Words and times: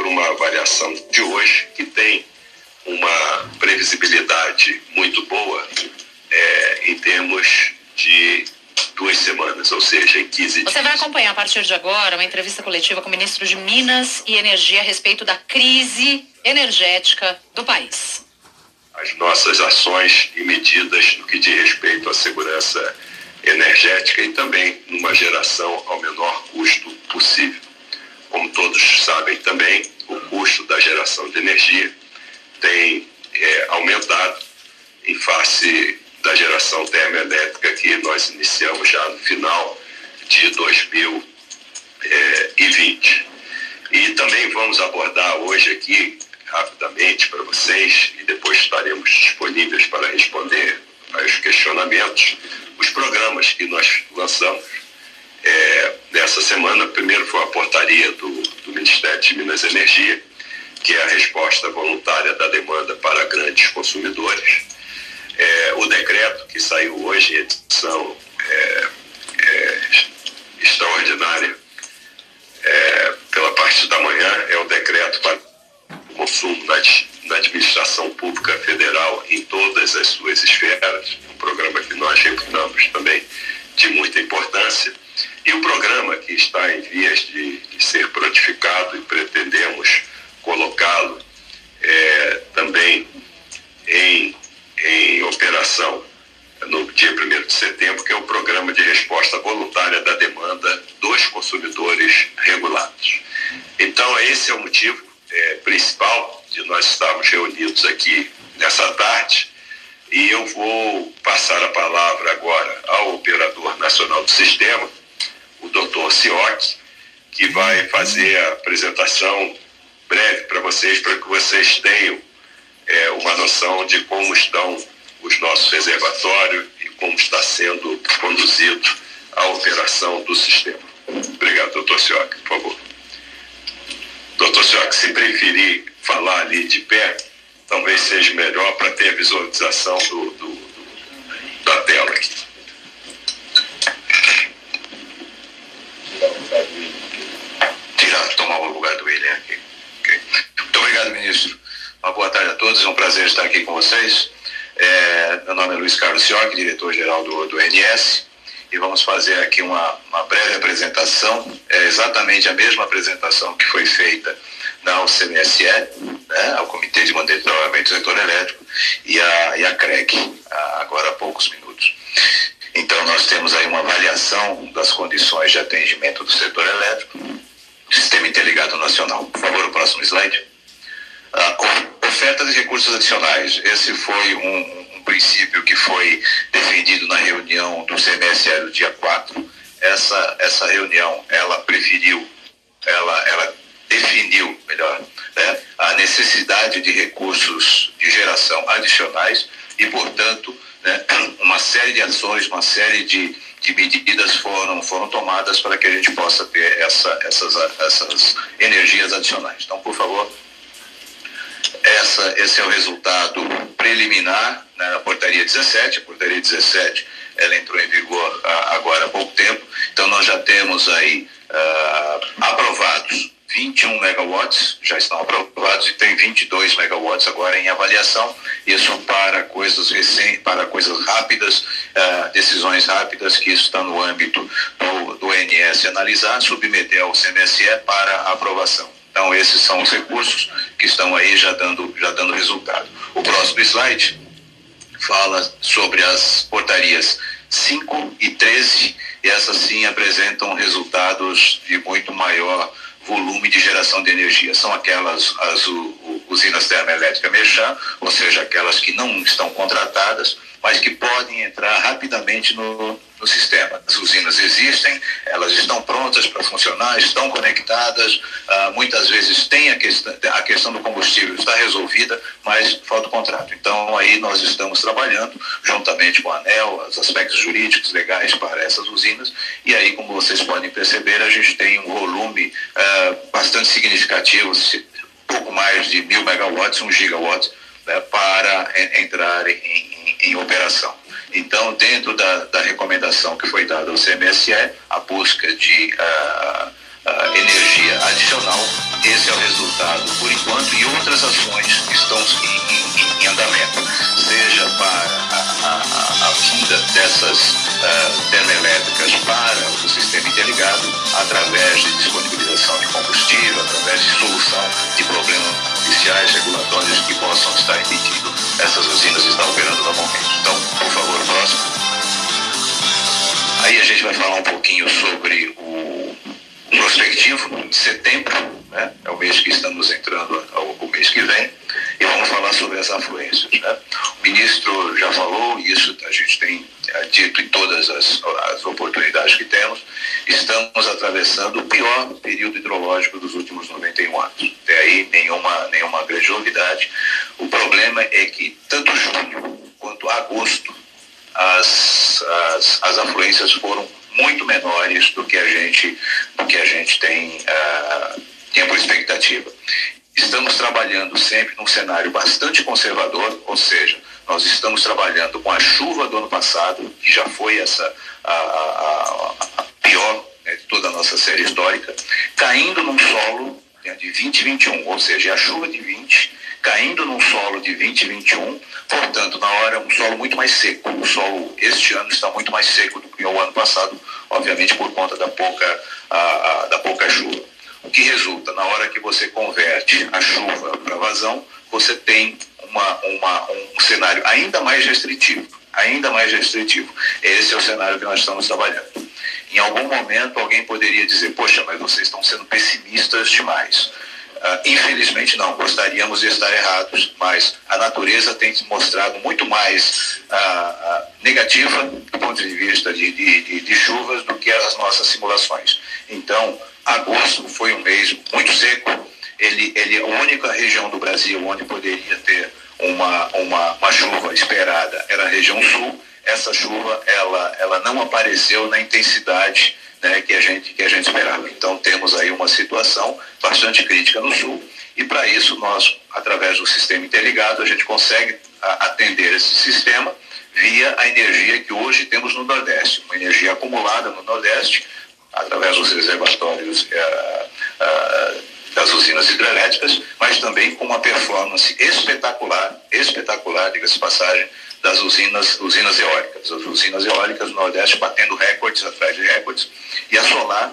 por 0.00 0.06
uma 0.06 0.34
variação 0.36 0.92
de 1.10 1.20
hoje 1.20 1.68
que 1.76 1.84
tem 1.84 2.24
uma 2.86 3.50
previsibilidade 3.58 4.80
muito 4.92 5.26
boa 5.26 5.68
é, 6.30 6.90
em 6.90 6.98
termos 6.98 7.72
de 7.94 8.46
duas 8.96 9.18
semanas, 9.18 9.70
ou 9.70 9.80
seja, 9.80 10.18
em 10.18 10.28
15 10.28 10.60
dias. 10.60 10.72
Você 10.72 10.82
vai 10.82 10.94
acompanhar 10.94 11.32
a 11.32 11.34
partir 11.34 11.62
de 11.62 11.74
agora 11.74 12.16
uma 12.16 12.24
entrevista 12.24 12.62
coletiva 12.62 13.02
com 13.02 13.08
o 13.08 13.10
ministro 13.10 13.46
de 13.46 13.54
Minas 13.56 14.22
e 14.26 14.34
Energia 14.34 14.80
a 14.80 14.82
respeito 14.82 15.26
da 15.26 15.36
crise 15.36 16.24
energética 16.42 17.38
do 17.54 17.62
país. 17.62 18.24
As 18.94 19.14
nossas 19.18 19.60
ações 19.60 20.30
e 20.36 20.42
medidas 20.42 21.18
no 21.18 21.26
que 21.26 21.38
diz 21.38 21.54
respeito 21.60 22.08
à 22.08 22.14
segurança 22.14 22.96
energética 23.44 24.22
e 24.22 24.32
também 24.32 24.82
numa 24.88 25.14
geração 25.14 25.84
ao 25.86 26.00
menor 26.00 26.44
custo 26.44 26.90
possível. 27.10 27.69
Como 28.30 28.48
todos 28.50 29.04
sabem 29.04 29.36
também, 29.38 29.82
o 30.08 30.18
custo 30.20 30.64
da 30.64 30.80
geração 30.80 31.28
de 31.30 31.38
energia 31.38 31.94
tem 32.60 33.08
é, 33.34 33.66
aumentado 33.68 34.42
em 35.04 35.14
face 35.14 35.98
da 36.22 36.34
geração 36.34 36.84
termoelétrica 36.86 37.72
que 37.74 37.96
nós 37.98 38.30
iniciamos 38.30 38.88
já 38.88 39.06
no 39.08 39.18
final 39.18 39.80
de 40.28 40.50
2020. 40.50 43.26
E 43.92 44.10
também 44.10 44.50
vamos 44.50 44.80
abordar 44.80 45.36
hoje 45.38 45.72
aqui, 45.72 46.16
rapidamente, 46.44 47.26
para 47.28 47.42
vocês, 47.42 48.12
e 48.20 48.24
depois 48.24 48.58
estaremos 48.58 49.10
disponíveis 49.10 49.86
para 49.86 50.06
responder 50.08 50.80
aos 51.12 51.38
questionamentos, 51.38 52.36
os 52.78 52.88
programas 52.90 53.52
que 53.52 53.66
nós 53.66 54.04
lançamos 54.12 54.64
nessa 56.30 56.42
semana. 56.42 56.86
Primeiro 56.88 57.26
foi 57.26 57.42
a 57.42 57.46
portaria 57.46 58.12
do, 58.12 58.28
do 58.64 58.72
Ministério 58.72 59.20
de 59.20 59.36
Minas 59.36 59.64
e 59.64 59.66
Energia, 59.66 60.22
que 60.84 60.94
é 60.94 61.02
a 61.02 61.08
resposta 61.08 61.68
voluntária 61.70 62.34
da 62.34 62.46
demanda 62.48 62.94
para 62.96 63.24
grandes 63.24 63.68
consumidores. 63.70 64.62
É, 65.36 65.74
o 65.76 65.86
decreto 65.86 66.46
que 66.46 66.60
saiu 66.60 67.04
hoje, 67.04 67.34
edição 67.34 68.16
é, 68.48 68.88
é, 69.42 69.80
extraordinária, 70.60 71.56
é, 72.62 73.14
pela 73.32 73.52
parte 73.54 73.88
da 73.88 73.98
manhã, 73.98 74.44
é 74.50 74.58
o 74.58 74.64
decreto 74.68 75.20
para 75.22 75.38
o 76.10 76.14
consumo 76.14 76.64
na, 76.66 76.80
na 77.24 77.36
administração 77.38 78.08
pública 78.10 78.56
federal 78.60 79.24
em 79.28 79.42
todas 79.46 79.96
as 79.96 80.06
suas 80.06 80.44
esferas, 80.44 81.18
um 81.28 81.34
programa 81.38 81.80
que 81.80 81.94
nós 81.94 82.20
reputamos 82.20 82.86
também 82.88 83.24
de 83.76 83.88
muita 83.88 84.20
importância, 84.20 84.92
e 85.44 85.52
o 85.52 85.60
programa 85.60 86.16
que 86.16 86.34
está 86.34 86.74
em 86.74 86.80
vias 86.82 87.20
de, 87.20 87.58
de 87.58 87.84
ser 87.84 88.08
prontificado 88.08 88.96
e 88.96 89.00
pretendemos 89.02 90.02
colocá-lo 90.42 91.20
é, 91.82 92.42
também 92.54 93.06
em, 93.86 94.36
em 94.78 95.22
operação 95.24 96.04
no 96.66 96.84
dia 96.92 97.12
1 97.12 97.46
de 97.46 97.52
setembro, 97.52 98.04
que 98.04 98.12
é 98.12 98.16
o 98.16 98.22
Programa 98.22 98.72
de 98.72 98.82
Resposta 98.82 99.38
Voluntária 99.38 100.02
da 100.02 100.16
Demanda 100.16 100.82
dos 101.00 101.26
Consumidores 101.28 102.26
Regulados. 102.36 103.20
Então, 103.78 104.18
esse 104.20 104.50
é 104.50 104.54
o 104.54 104.60
motivo 104.60 105.02
é, 105.30 105.54
principal 105.64 106.44
de 106.50 106.62
nós 106.64 106.84
estarmos 106.84 107.28
reunidos 107.28 107.84
aqui 107.86 108.30
nessa 108.56 108.92
tarde. 108.94 109.48
E 110.12 110.30
eu 110.30 110.44
vou 110.46 111.14
passar 111.22 111.62
a 111.62 111.68
palavra 111.68 112.32
agora 112.32 112.82
ao 112.88 113.14
Operador 113.14 113.78
Nacional 113.78 114.24
do 114.24 114.30
Sistema, 114.30 114.88
o 115.62 115.68
doutor 115.68 116.12
Sioc, 116.12 116.76
que 117.32 117.48
vai 117.48 117.88
fazer 117.88 118.36
a 118.38 118.48
apresentação 118.52 119.56
breve 120.08 120.44
para 120.44 120.60
vocês, 120.60 121.00
para 121.00 121.16
que 121.16 121.28
vocês 121.28 121.78
tenham 121.78 122.18
é, 122.86 123.10
uma 123.10 123.36
noção 123.36 123.86
de 123.86 124.00
como 124.04 124.34
estão 124.34 124.76
os 125.22 125.38
nossos 125.40 125.70
reservatórios 125.70 126.66
e 126.84 126.88
como 126.90 127.14
está 127.14 127.42
sendo 127.42 128.00
conduzido 128.20 128.88
a 129.32 129.46
operação 129.48 130.22
do 130.22 130.34
sistema. 130.34 130.78
Obrigado, 131.08 131.72
doutor 131.72 132.00
Sioc, 132.00 132.36
por 132.40 132.48
favor. 132.48 132.76
Doutor 134.36 134.64
Sioc, 134.64 134.92
se 134.92 135.12
preferir 135.12 135.84
falar 136.02 136.40
ali 136.42 136.66
de 136.66 136.80
pé, 136.80 137.16
talvez 137.68 138.00
seja 138.00 138.34
melhor 138.34 138.72
para 138.76 138.90
ter 138.92 139.10
a 139.10 139.12
visualização 139.12 139.98
do, 139.98 140.30
do, 140.30 140.48
do, 140.48 141.64
da 141.64 141.82
tela 141.82 142.10
aqui. 142.10 142.49
Vocês. 154.00 154.30
É, 154.76 155.40
meu 155.44 155.54
nome 155.54 155.74
é 155.74 155.78
Luiz 155.78 155.94
Carlos 155.96 156.22
Sioc, 156.22 156.54
diretor-geral 156.54 157.22
do, 157.22 157.48
do 157.48 157.60
NS, 157.60 158.26
e 158.72 158.78
vamos 158.78 159.02
fazer 159.02 159.34
aqui 159.40 159.60
uma, 159.60 159.98
uma 160.08 160.22
breve 160.24 160.54
apresentação, 160.54 161.60
é 161.68 161.84
exatamente 161.84 162.48
a 162.48 162.54
mesma 162.54 162.84
apresentação 162.84 163.54
que 163.56 163.64
foi 163.66 163.84
feita 163.84 164.36
na 164.82 165.02
UCMSE, 165.02 165.64
né, 165.64 166.54
ao 166.56 166.66
Comitê 166.66 167.04
de 167.04 167.12
Monitoramento 167.12 167.90
do 167.90 167.96
Setor 167.96 168.16
Elétrico, 168.16 168.64
e 169.04 169.20
a, 169.20 169.58
e 169.58 169.66
a 169.66 169.74
CREG, 169.74 170.40
agora 170.78 171.10
há 171.10 171.12
poucos 171.12 171.50
minutos. 171.50 171.94
Então, 172.74 173.04
nós 173.04 173.26
temos 173.26 173.52
aí 173.54 173.66
uma 173.66 173.80
avaliação 173.80 174.72
das 174.72 174.92
condições 174.92 175.50
de 175.50 175.58
atendimento 175.58 176.24
do 176.24 176.32
setor 176.32 176.66
elétrico, 176.66 177.18
Sistema 177.90 178.28
Interligado 178.28 178.76
Nacional. 178.76 179.24
Por 179.26 179.40
favor, 179.40 179.64
o 179.64 179.72
próximo 179.72 180.02
slide. 180.04 180.49
Oferta 182.20 182.44
de 182.44 182.52
recursos 182.52 182.94
adicionais. 182.94 183.62
Esse 183.64 183.94
foi 183.94 184.34
um, 184.34 184.98
um, 184.98 185.02
princípio 185.04 185.62
que 185.62 185.74
foi 185.74 186.22
defendido 186.52 187.08
na 187.08 187.16
reunião 187.16 187.82
do 187.86 187.94
CMSE 187.94 188.60
do 188.60 188.70
dia 188.70 188.90
4. 188.90 189.50
Essa, 189.80 190.36
essa 190.38 190.66
reunião, 190.66 191.24
ela 191.30 191.60
preferiu, 191.60 192.28
ela, 192.84 193.26
ela 193.26 193.54
definiu, 193.88 194.60
melhor, 194.68 195.00
né, 195.34 195.60
a 195.78 195.94
necessidade 195.94 196.82
de 196.82 196.92
recursos 196.92 197.94
de 197.98 198.10
geração 198.10 198.68
adicionais 198.68 199.48
e, 199.78 199.86
portanto, 199.86 200.54
né, 200.84 201.02
uma 201.40 201.58
série 201.58 201.94
de 201.94 202.02
ações, 202.02 202.46
uma 202.48 202.60
série 202.60 203.04
de, 203.04 203.34
de 203.62 203.74
medidas 203.74 204.36
foram, 204.36 204.82
foram 204.82 205.08
tomadas 205.08 205.58
para 205.60 205.78
que 205.78 205.86
a 205.86 205.90
gente 205.90 206.10
possa 206.10 206.44
ter 206.44 206.80
essa, 206.80 207.18
essas, 207.22 207.56
essas 207.80 208.36
energias 208.58 209.10
adicionais. 209.10 209.62
Então, 209.64 209.78
por 209.78 209.94
favor, 209.94 210.30
essa, 211.82 212.34
esse 212.38 212.60
é 212.60 212.64
o 212.64 212.68
resultado 212.68 213.42
preliminar 213.76 214.66
né, 214.76 214.90
na 214.90 215.00
portaria 215.00 215.44
17. 215.44 215.98
A 215.98 216.02
portaria 216.02 216.40
17 216.40 217.06
ela 217.36 217.56
entrou 217.56 217.80
em 217.80 217.88
vigor 217.88 218.40
ah, 218.44 218.76
agora 218.76 219.06
há 219.06 219.08
pouco 219.08 219.32
tempo. 219.32 219.64
Então, 219.92 220.06
nós 220.08 220.26
já 220.26 220.38
temos 220.40 220.88
aí 220.88 221.28
uh, 221.50 222.26
aprovados 222.40 223.30
21 223.54 224.00
megawatts 224.00 224.78
já 224.80 224.96
estão 224.96 225.20
aprovados 225.20 225.88
e 225.88 225.92
tem 225.94 226.14
22 226.14 226.76
megawatts 226.76 227.26
agora 227.26 227.58
em 227.58 227.68
avaliação. 227.68 228.34
Isso 228.66 228.96
para 228.98 229.42
coisas 229.44 229.90
recentes, 229.90 230.42
para 230.42 230.66
coisas 230.66 231.04
rápidas, 231.04 231.58
uh, 231.58 232.32
decisões 232.32 232.86
rápidas, 232.86 233.38
que 233.38 233.50
isso 233.50 233.64
está 233.64 233.82
no 233.82 234.00
âmbito 234.00 234.48
do, 234.78 235.14
do 235.16 235.26
NS 235.34 235.86
analisar, 235.86 236.40
submeter 236.40 237.02
ao 237.02 237.12
CMSE 237.12 237.64
para 237.84 238.32
aprovação. 238.32 238.88
Então 239.10 239.34
esses 239.34 239.60
são 239.60 239.82
os 239.82 239.90
recursos 239.90 240.50
que 240.80 240.86
estão 240.86 241.14
aí 241.14 241.36
já 241.36 241.52
dando, 241.52 241.94
já 242.00 242.10
dando 242.12 242.32
resultado. 242.32 242.88
O 243.14 243.22
próximo 243.22 243.60
slide 243.60 244.18
fala 244.98 245.54
sobre 245.60 246.02
as 246.02 246.46
portarias 246.50 247.18
5 247.50 248.16
e 248.18 248.30
13, 248.30 248.96
e 249.22 249.28
essas 249.28 249.58
sim 249.58 249.84
apresentam 249.84 250.54
resultados 250.54 251.60
de 251.68 251.76
muito 251.78 252.12
maior 252.14 252.72
volume 253.06 253.50
de 253.50 253.60
geração 253.60 254.02
de 254.02 254.10
energia. 254.10 254.54
São 254.54 254.72
aquelas 254.72 255.34
as 255.38 255.66
usinas 256.30 256.66
termoelétricas 256.68 257.30
Mechan, 257.30 257.76
ou 258.00 258.10
seja, 258.10 258.42
aquelas 258.42 258.80
que 258.80 258.92
não 258.92 259.22
estão 259.22 259.50
contratadas, 259.50 260.36
mas 260.62 260.78
que 260.78 260.90
podem 260.90 261.42
entrar 261.42 261.78
rapidamente 261.78 262.54
no, 262.54 263.00
no 263.18 263.26
sistema. 263.26 263.82
As 263.86 263.96
usinas 263.96 264.38
existem, 264.38 265.00
elas 265.26 265.52
estão 265.52 265.80
prontas 265.82 266.26
para 266.26 266.42
funcionar, 266.42 266.98
estão 266.98 267.30
conectadas, 267.30 268.20
ah, 268.48 268.72
muitas 268.74 269.08
vezes 269.08 269.46
tem 269.46 269.70
a 269.70 269.76
questão, 269.76 270.14
a 270.32 270.42
questão 270.42 270.72
do 270.72 270.80
combustível 270.80 271.34
está 271.34 271.54
resolvida, 271.56 272.20
mas 272.44 272.80
falta 272.84 273.08
o 273.08 273.10
contrato. 273.10 273.54
Então 273.54 273.96
aí 273.96 274.18
nós 274.18 274.42
estamos 274.42 274.80
trabalhando 274.80 275.40
juntamente 275.62 276.22
com 276.22 276.30
a 276.30 276.38
ANEL, 276.38 276.86
os 276.88 276.98
aspectos 276.98 277.38
jurídicos 277.38 277.92
legais 277.92 278.34
para 278.34 278.62
essas 278.62 278.86
usinas, 278.88 279.32
e 279.64 279.74
aí, 279.74 279.92
como 279.92 280.14
vocês 280.14 280.42
podem 280.42 280.70
perceber, 280.70 281.22
a 281.22 281.30
gente 281.30 281.54
tem 281.54 281.78
um 281.80 281.92
volume 281.94 282.52
ah, 282.74 283.14
bastante 283.32 283.68
significativo, 283.68 284.52
pouco 285.30 285.52
mais 285.52 285.86
de 285.88 286.02
mil 286.02 286.24
megawatts, 286.24 286.82
um 286.82 286.90
gigawatt, 286.90 287.50
né, 287.86 288.00
para 288.00 288.72
entrar 289.00 289.48
em, 289.48 289.54
em, 289.54 290.16
em 290.30 290.36
operação. 290.36 290.94
Então, 291.32 291.74
dentro 291.74 292.16
da, 292.16 292.44
da, 292.46 292.60
recomendação 292.62 293.36
que 293.36 293.46
foi 293.46 293.64
dada 293.64 293.90
ao 293.90 293.96
CMSE, 293.96 294.52
a 294.90 294.98
busca 295.00 295.46
de 295.54 295.94
uh, 295.94 296.66
uh, 297.06 297.36
energia 297.36 298.04
adicional, 298.06 298.58
esse 299.04 299.30
é 299.30 299.32
o 299.32 299.38
resultado. 299.38 300.10
por 300.18 300.30
enquanto 300.30 300.74
e 300.74 300.84
outras 300.86 301.22
ações 301.22 301.66
estão 301.92 302.18
em, 302.18 303.22
em, 303.22 303.26
andamento, 303.28 303.80
seja 304.16 304.68
para 304.70 305.20
a, 305.62 306.26
a, 306.26 306.30
vinda 306.32 306.76
dessas 306.94 307.38
uh, 307.38 308.30
termoelétricas 308.32 309.14
para 309.24 309.84
o 309.84 309.88
sistema 309.88 310.28
interligado, 310.28 310.92
através 311.14 311.80
de 311.80 311.92
disponibilização 311.98 312.29
de 313.30 313.36
combustível, 313.36 313.62
através 313.62 314.02
de 314.02 314.10
solução 314.18 314.70
de 314.96 315.04
problemas 315.04 315.56
oficiais 315.86 316.32
regulatórios 316.32 317.00
que 317.00 317.14
possam 317.14 317.54
estar 317.54 317.80
impedindo 317.80 318.34
essas 318.58 318.86
usinas 318.86 319.24
estar 319.24 319.44
operando 319.44 319.82
normalmente. 319.84 320.26
Então, 320.40 320.60
por 320.78 320.90
favor, 320.90 321.24
próximo. 321.26 321.60
Aí 323.62 323.80
a 323.80 323.84
gente 323.84 324.02
vai 324.02 324.14
falar 324.14 324.36
um 324.36 324.42
pouquinho 324.42 324.88
sobre 324.88 325.54
o 325.58 326.16
prospectivo 326.70 327.68
de 327.68 327.76
setembro, 327.76 328.36
né? 328.72 328.92
é 329.04 329.10
o 329.10 329.18
mês 329.18 329.40
que 329.40 329.50
estamos 329.50 329.90
entrando, 329.92 330.44
o 330.80 330.86
mês 330.88 331.10
que 331.10 331.20
vem, 331.20 331.50
e 332.00 332.04
vamos 332.06 332.28
falar 332.28 332.52
sobre 332.54 332.78
as 332.78 332.90
afluências. 332.90 333.52
Né? 333.52 333.76
O 334.18 334.22
ministro 334.22 334.96
já 334.96 335.12
falou, 335.12 335.60
e 335.60 335.70
isso 335.70 335.96
a 336.04 336.10
gente 336.10 336.38
tem 336.40 336.66
é, 336.88 337.04
dito 337.04 337.40
em 337.42 337.48
todas 337.48 337.90
as, 337.90 338.22
as 338.52 338.64
oportunidades 338.64 339.36
que 339.36 339.44
temos, 339.44 339.80
estamos 340.26 340.88
atravessando 340.88 341.60
o 341.60 341.66
pior 341.66 342.14
período 342.14 342.56
hidrológico 342.56 343.20
dos 343.20 343.34
últimos 343.34 343.68
91 343.68 344.20
anos. 344.20 344.52
Até 344.64 344.78
aí 344.78 345.08
nenhuma, 345.12 345.68
nenhuma 345.68 346.02
grande 346.04 346.28
novidade. 346.30 346.90
O 347.38 347.48
problema 347.48 348.00
é 348.00 348.24
que 348.26 348.58
tanto 348.68 348.90
junho 348.96 349.60
quanto 349.78 350.08
agosto 350.08 350.74
as, 351.34 352.24
as, 352.56 352.82
as 352.82 352.98
afluências 352.98 353.52
foram 353.52 353.86
muito 354.12 354.44
menores 354.44 355.10
do 355.10 355.24
que 355.24 355.36
a 355.36 355.46
gente, 355.46 355.98
do 356.36 356.46
que 356.46 356.56
a 356.56 356.64
gente 356.64 356.98
tem, 356.98 357.36
uh, 357.38 358.20
tinha 358.52 358.66
por 358.66 358.76
expectativa. 358.76 359.50
Estamos 360.16 360.56
trabalhando 360.56 361.18
sempre 361.18 361.54
num 361.56 361.66
cenário 361.66 362.10
bastante 362.10 362.62
conservador, 362.62 363.42
ou 363.46 363.56
seja, 363.56 363.98
nós 364.28 364.44
estamos 364.44 364.82
trabalhando 364.82 365.40
com 365.40 365.50
a 365.50 365.60
chuva 365.60 366.08
do 366.08 366.18
ano 366.18 366.28
passado, 366.28 366.88
que 367.00 367.12
já 367.12 367.24
foi 367.26 367.58
essa 367.58 367.94
a, 368.24 368.32
a, 368.32 369.34
a 369.58 369.62
pior 369.82 370.24
né, 370.44 370.54
de 370.56 370.62
toda 370.64 370.88
a 370.88 370.92
nossa 370.92 371.16
série 371.16 371.42
histórica, 371.42 371.94
caindo 372.36 372.82
num 372.82 372.98
solo 372.98 373.62
né, 373.84 373.94
de 373.94 374.06
2021, 374.06 374.88
ou 374.88 374.98
seja, 374.98 375.34
a 375.34 375.36
chuva 375.36 375.68
de 375.68 375.80
20 375.80 376.40
caindo 376.62 377.04
num 377.04 377.20
solo 377.20 377.60
de 377.60 377.74
2021, 377.74 378.60
portanto, 378.88 379.38
na 379.38 379.48
hora, 379.48 379.80
um 379.80 379.90
solo 379.90 380.18
muito 380.18 380.36
mais 380.36 380.50
seco. 380.50 380.90
O 380.90 381.06
solo 381.06 381.54
este 381.58 381.94
ano 381.94 382.08
está 382.10 382.30
muito 382.30 382.52
mais 382.52 382.66
seco 382.66 383.00
do 383.00 383.08
que 383.08 383.24
o 383.24 383.40
ano 383.40 383.52
passado, 383.52 383.98
obviamente 384.28 384.74
por 384.74 384.92
conta 384.92 385.16
da 385.16 385.28
pouca, 385.28 385.82
a, 386.10 386.18
a, 386.18 386.66
da 386.66 386.78
pouca 386.80 387.08
chuva. 387.08 387.40
O 387.82 387.90
que 387.90 388.02
resulta, 388.02 388.52
na 388.52 388.64
hora 388.64 388.88
que 388.88 389.00
você 389.00 389.28
converte 389.28 390.08
a 390.12 390.20
chuva 390.20 390.76
para 390.78 390.96
vazão, 390.96 391.44
você 391.70 391.94
tem 391.96 392.38
uma, 392.68 393.00
uma, 393.04 393.50
um 393.50 393.80
cenário 393.80 394.22
ainda 394.26 394.60
mais 394.60 394.84
restritivo, 394.84 395.46
ainda 395.72 396.10
mais 396.10 396.32
restritivo. 396.32 396.92
Esse 397.22 397.54
é 397.54 397.56
o 397.56 397.60
cenário 397.60 397.98
que 397.98 398.04
nós 398.04 398.20
estamos 398.20 398.46
trabalhando. 398.46 399.10
Em 399.52 399.58
algum 399.58 399.88
momento 399.88 400.38
alguém 400.38 400.64
poderia 400.64 401.06
dizer, 401.06 401.30
poxa, 401.30 401.64
mas 401.64 401.78
vocês 401.80 402.06
estão 402.06 402.22
sendo 402.22 402.44
pessimistas 402.44 403.30
demais. 403.30 403.90
Uh, 404.40 404.58
infelizmente 404.64 405.36
não, 405.36 405.52
gostaríamos 405.54 406.20
de 406.20 406.28
estar 406.28 406.50
errados, 406.50 407.14
mas 407.18 407.56
a 407.68 407.76
natureza 407.76 408.34
tem 408.34 408.54
se 408.54 408.64
mostrado 408.64 409.18
muito 409.18 409.44
mais 409.44 410.22
uh, 410.30 410.34
uh, 410.34 411.06
negativa 411.22 411.84
do 411.84 412.18
ponto 412.18 412.42
de 412.42 412.48
vista 412.54 412.90
de, 412.90 413.12
de, 413.12 413.42
de, 413.42 413.60
de, 413.60 413.74
chuvas 413.74 414.24
do 414.24 414.34
que 414.36 414.50
as 414.50 414.78
nossas 414.78 415.08
simulações. 415.08 415.80
Então, 416.10 416.60
agosto 416.84 417.48
foi 417.48 417.72
um 417.74 417.82
mês 417.82 418.16
muito 418.32 418.52
seco, 418.52 419.08
ele, 419.38 419.72
ele 419.74 419.96
é 419.96 420.00
a 420.00 420.06
única 420.06 420.52
região 420.52 420.90
do 420.90 420.98
Brasil 420.98 421.46
onde 421.46 421.64
poderia 421.64 422.16
ter 422.18 422.50
uma, 422.78 423.26
uma, 423.36 423.72
uma 423.74 423.92
chuva 423.92 424.34
esperada 424.34 425.04
era 425.08 425.24
a 425.24 425.28
região 425.28 425.62
sul. 425.62 426.02
Essa 426.24 426.52
chuva 426.52 427.02
ela, 427.06 427.56
ela 427.58 427.78
não 427.80 428.02
apareceu 428.02 428.68
na 428.68 428.80
intensidade 428.80 429.76
né, 430.02 430.20
que, 430.22 430.34
a 430.34 430.40
gente, 430.40 430.74
que 430.74 430.82
a 430.82 430.88
gente 430.88 431.06
esperava. 431.06 431.48
Então, 431.48 431.78
temos 431.78 432.14
aí 432.14 432.30
uma 432.30 432.48
situação 432.48 433.18
bastante 433.40 433.84
crítica 433.84 434.20
no 434.20 434.32
Sul, 434.32 434.62
e 434.96 435.04
para 435.04 435.26
isso, 435.26 435.56
nós, 435.58 435.98
através 436.12 436.58
do 436.58 436.66
sistema 436.66 437.06
interligado, 437.06 437.62
a 437.62 437.66
gente 437.66 437.84
consegue 437.84 438.36
atender 438.60 439.34
esse 439.34 439.54
sistema 439.54 440.14
via 440.54 440.94
a 440.98 441.08
energia 441.08 441.60
que 441.60 441.72
hoje 441.72 442.06
temos 442.06 442.34
no 442.34 442.44
Nordeste, 442.44 443.02
uma 443.06 443.16
energia 443.16 443.52
acumulada 443.52 444.10
no 444.10 444.22
Nordeste, 444.22 444.84
através 445.32 445.76
dos 445.76 445.92
reservatórios 445.92 446.82
uh, 446.82 447.44
uh, 447.80 448.42
das 448.74 448.92
usinas 448.92 449.28
hidrelétricas, 449.30 450.00
mas 450.18 450.38
também 450.38 450.74
com 450.76 450.84
uma 450.84 451.00
performance 451.00 451.74
espetacular, 451.78 452.80
espetacular, 452.90 453.70
diga-se 453.72 453.98
passagem, 453.98 454.48
das 454.82 455.00
usinas, 455.02 455.60
usinas 455.60 455.98
eólicas. 455.98 456.50
As 456.50 456.64
usinas 456.64 457.04
eólicas 457.04 457.48
no 457.50 457.56
Nordeste 457.56 457.98
batendo 457.98 458.34
recordes 458.34 458.84
atrás 458.84 459.14
de 459.14 459.22
recordes 459.22 459.68
e 460.10 460.18
a 460.18 460.24
solar 460.24 460.72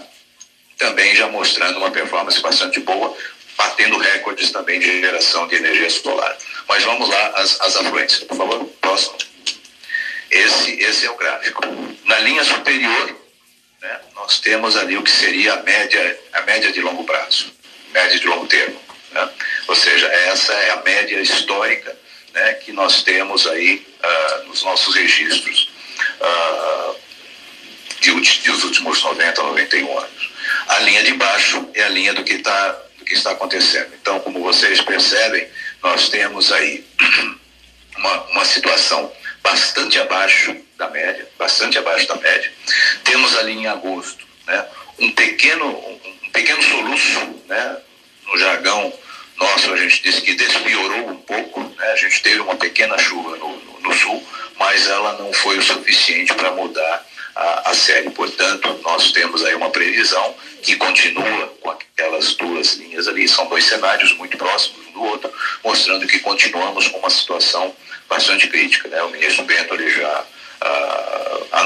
também 0.78 1.16
já 1.16 1.28
mostrando 1.28 1.78
uma 1.78 1.92
performance 1.92 2.40
bastante 2.40 2.80
boa, 2.80 3.16
batendo 3.58 3.98
recordes 3.98 4.52
também 4.52 4.80
de 4.80 5.02
geração 5.02 5.48
de 5.48 5.56
energia 5.56 5.90
solar. 5.90 6.38
Mas 6.68 6.84
vamos 6.84 7.10
lá, 7.10 7.28
as, 7.36 7.60
as 7.62 7.76
afluências, 7.78 8.24
por 8.24 8.38
favor, 8.38 8.66
próximo. 8.80 9.18
Esse, 10.30 10.72
esse 10.80 11.06
é 11.06 11.12
o 11.12 11.16
gráfico. 11.18 11.62
Na 12.06 12.20
linha 12.20 12.44
superior, 12.44 13.16
né, 13.82 14.00
nós 14.16 14.40
temos 14.40 14.76
ali 14.76 14.98
o 14.98 15.04
que 15.04 15.12
seria 15.12 15.54
a 15.54 15.64
média, 15.64 16.20
a 16.34 16.42
média 16.42 16.72
de 16.72 16.82
longo 16.82 17.04
prazo, 17.04 17.54
média 17.92 18.20
de 18.20 18.28
longo 18.28 18.48
termo. 18.48 18.80
Né? 19.12 19.30
Ou 19.68 19.76
seja, 19.76 20.08
essa 20.08 20.54
é 20.54 20.72
a 20.72 20.82
média 20.82 21.20
histórica 21.20 21.96
né, 22.34 22.54
que 22.54 22.72
nós 22.72 23.04
temos 23.04 23.48
aí 23.48 23.86
uh, 24.04 24.48
nos 24.48 24.64
nossos 24.64 24.96
registros 24.96 25.72
uh, 26.22 26.96
de, 28.00 28.22
de, 28.22 28.52
os 28.52 28.64
últimos 28.64 29.02
90, 29.04 29.42
91 29.42 29.98
anos. 29.98 30.30
A 30.68 30.80
linha 30.80 31.04
de 31.04 31.14
baixo 31.14 31.68
é 31.74 31.84
a 31.84 31.90
linha 31.90 32.14
do 32.14 32.24
que, 32.24 32.38
tá, 32.40 32.70
do 32.98 33.06
que 33.06 33.14
está 33.14 33.32
acontecendo. 33.32 33.94
Então, 34.00 34.20
como 34.20 34.42
vocês 34.42 34.82
percebem, 34.82 35.48
nós 35.82 36.10
temos 36.10 36.52
aí 36.52 36.86
uma, 37.98 38.24
uma 38.26 38.46
situação 38.46 39.12
bastante 39.42 40.00
abaixo 40.00 40.56
da 40.78 40.90
média, 40.90 41.28
bastante 41.38 41.78
abaixo 41.78 42.08
da 42.08 42.16
média. 42.16 42.52
Temos 43.08 43.36
ali 43.38 43.54
em 43.54 43.68
agosto 43.68 44.28
né, 44.46 44.66
um, 45.00 45.12
pequeno, 45.12 45.66
um 45.66 46.30
pequeno 46.32 46.62
soluço, 46.62 47.20
né, 47.48 47.78
no 48.28 48.38
jargão 48.38 48.94
nosso, 49.38 49.72
a 49.72 49.78
gente 49.78 50.02
disse 50.02 50.22
que 50.22 50.34
despiorou 50.34 51.10
um 51.10 51.18
pouco, 51.18 51.62
né? 51.62 51.92
a 51.92 51.96
gente 51.96 52.22
teve 52.24 52.40
uma 52.40 52.56
pequena 52.56 52.98
chuva 52.98 53.38
no, 53.38 53.50
no, 53.50 53.80
no 53.82 53.94
sul, 53.94 54.26
mas 54.58 54.88
ela 54.88 55.14
não 55.14 55.32
foi 55.32 55.60
o 55.60 55.62
suficiente 55.62 56.34
para 56.34 56.52
mudar 56.52 57.06
a, 57.36 57.70
a, 57.70 57.74
série. 57.76 58.10
Portanto, 58.10 58.80
nós 58.84 59.12
temos 59.12 59.46
aí 59.46 59.54
uma 59.54 59.70
previsão 59.70 60.36
que 60.64 60.76
continua 60.76 61.56
com 61.62 61.70
aquelas 61.70 62.34
duas 62.34 62.74
linhas 62.74 63.08
ali, 63.08 63.28
são 63.28 63.46
dois 63.48 63.66
cenários 63.66 64.12
muito 64.14 64.36
próximos 64.38 64.88
um 64.88 64.92
do 64.94 65.04
outro, 65.04 65.32
mostrando 65.64 66.08
que 66.08 66.20
continuamos 66.20 66.88
com 66.88 66.98
uma 66.98 67.10
situação 67.12 67.76
bastante 68.10 68.48
crítica. 68.48 68.90
Né? 68.90 69.02
O 69.04 69.10
ministro 69.12 69.46
Bento 69.46 69.76
ele 69.76 69.90
já 69.92 70.22
uh, 70.22 71.17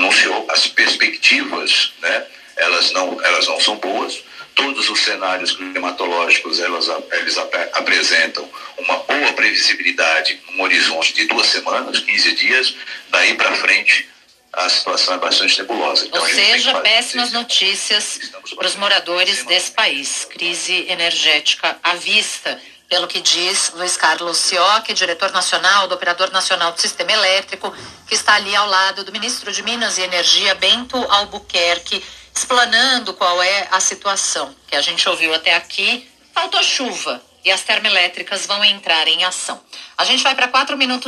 anunciou 0.01 0.45
as 0.49 0.67
perspectivas, 0.67 1.93
né? 2.01 2.25
elas, 2.57 2.91
não, 2.91 3.23
elas 3.23 3.47
não 3.47 3.59
são 3.59 3.75
boas, 3.77 4.23
todos 4.55 4.89
os 4.89 4.99
cenários 4.99 5.53
climatológicos 5.53 6.59
elas, 6.59 6.87
eles 7.13 7.37
ap 7.37 7.55
apresentam 7.73 8.47
uma 8.77 8.97
boa 8.97 9.33
previsibilidade, 9.33 10.39
um 10.55 10.61
horizonte 10.61 11.13
de 11.13 11.25
duas 11.25 11.47
semanas, 11.47 11.99
15 11.99 12.35
dias, 12.35 12.75
daí 13.09 13.35
para 13.35 13.55
frente 13.55 14.09
a 14.53 14.67
situação 14.67 15.13
é 15.13 15.17
bastante 15.17 15.59
nebulosa. 15.59 16.05
Então, 16.05 16.21
Ou 16.21 16.27
seja, 16.27 16.81
péssimas 16.81 17.31
notícias 17.31 18.19
para 18.53 18.67
os 18.67 18.75
moradores 18.75 19.45
desse 19.45 19.71
país. 19.71 20.25
Crise 20.25 20.87
energética 20.89 21.77
à 21.81 21.95
vista, 21.95 22.59
pelo 22.91 23.07
que 23.07 23.21
diz 23.21 23.71
Luiz 23.73 23.95
Carlos 23.95 24.35
Sioc, 24.35 24.93
diretor 24.93 25.31
nacional 25.31 25.87
do 25.87 25.95
Operador 25.95 26.29
Nacional 26.29 26.73
do 26.73 26.81
Sistema 26.81 27.13
Elétrico, 27.13 27.73
que 28.05 28.13
está 28.13 28.35
ali 28.35 28.53
ao 28.53 28.67
lado 28.67 29.05
do 29.05 29.13
ministro 29.13 29.49
de 29.49 29.63
Minas 29.63 29.97
e 29.97 30.01
Energia, 30.01 30.53
Bento 30.55 30.97
Albuquerque 30.97 32.03
explanando 32.35 33.13
qual 33.13 33.41
é 33.41 33.69
a 33.71 33.79
situação 33.79 34.53
que 34.67 34.75
a 34.75 34.81
gente 34.81 35.07
ouviu 35.07 35.33
até 35.33 35.55
aqui. 35.55 36.05
Faltou 36.33 36.61
chuva 36.63 37.21
e 37.45 37.49
as 37.49 37.61
termoelétricas 37.61 38.45
vão 38.45 38.61
entrar 38.61 39.07
em 39.07 39.23
ação. 39.23 39.61
A 39.97 40.03
gente 40.03 40.21
vai 40.21 40.35
para 40.35 40.49
quatro 40.49 40.75
minutos. 40.75 40.99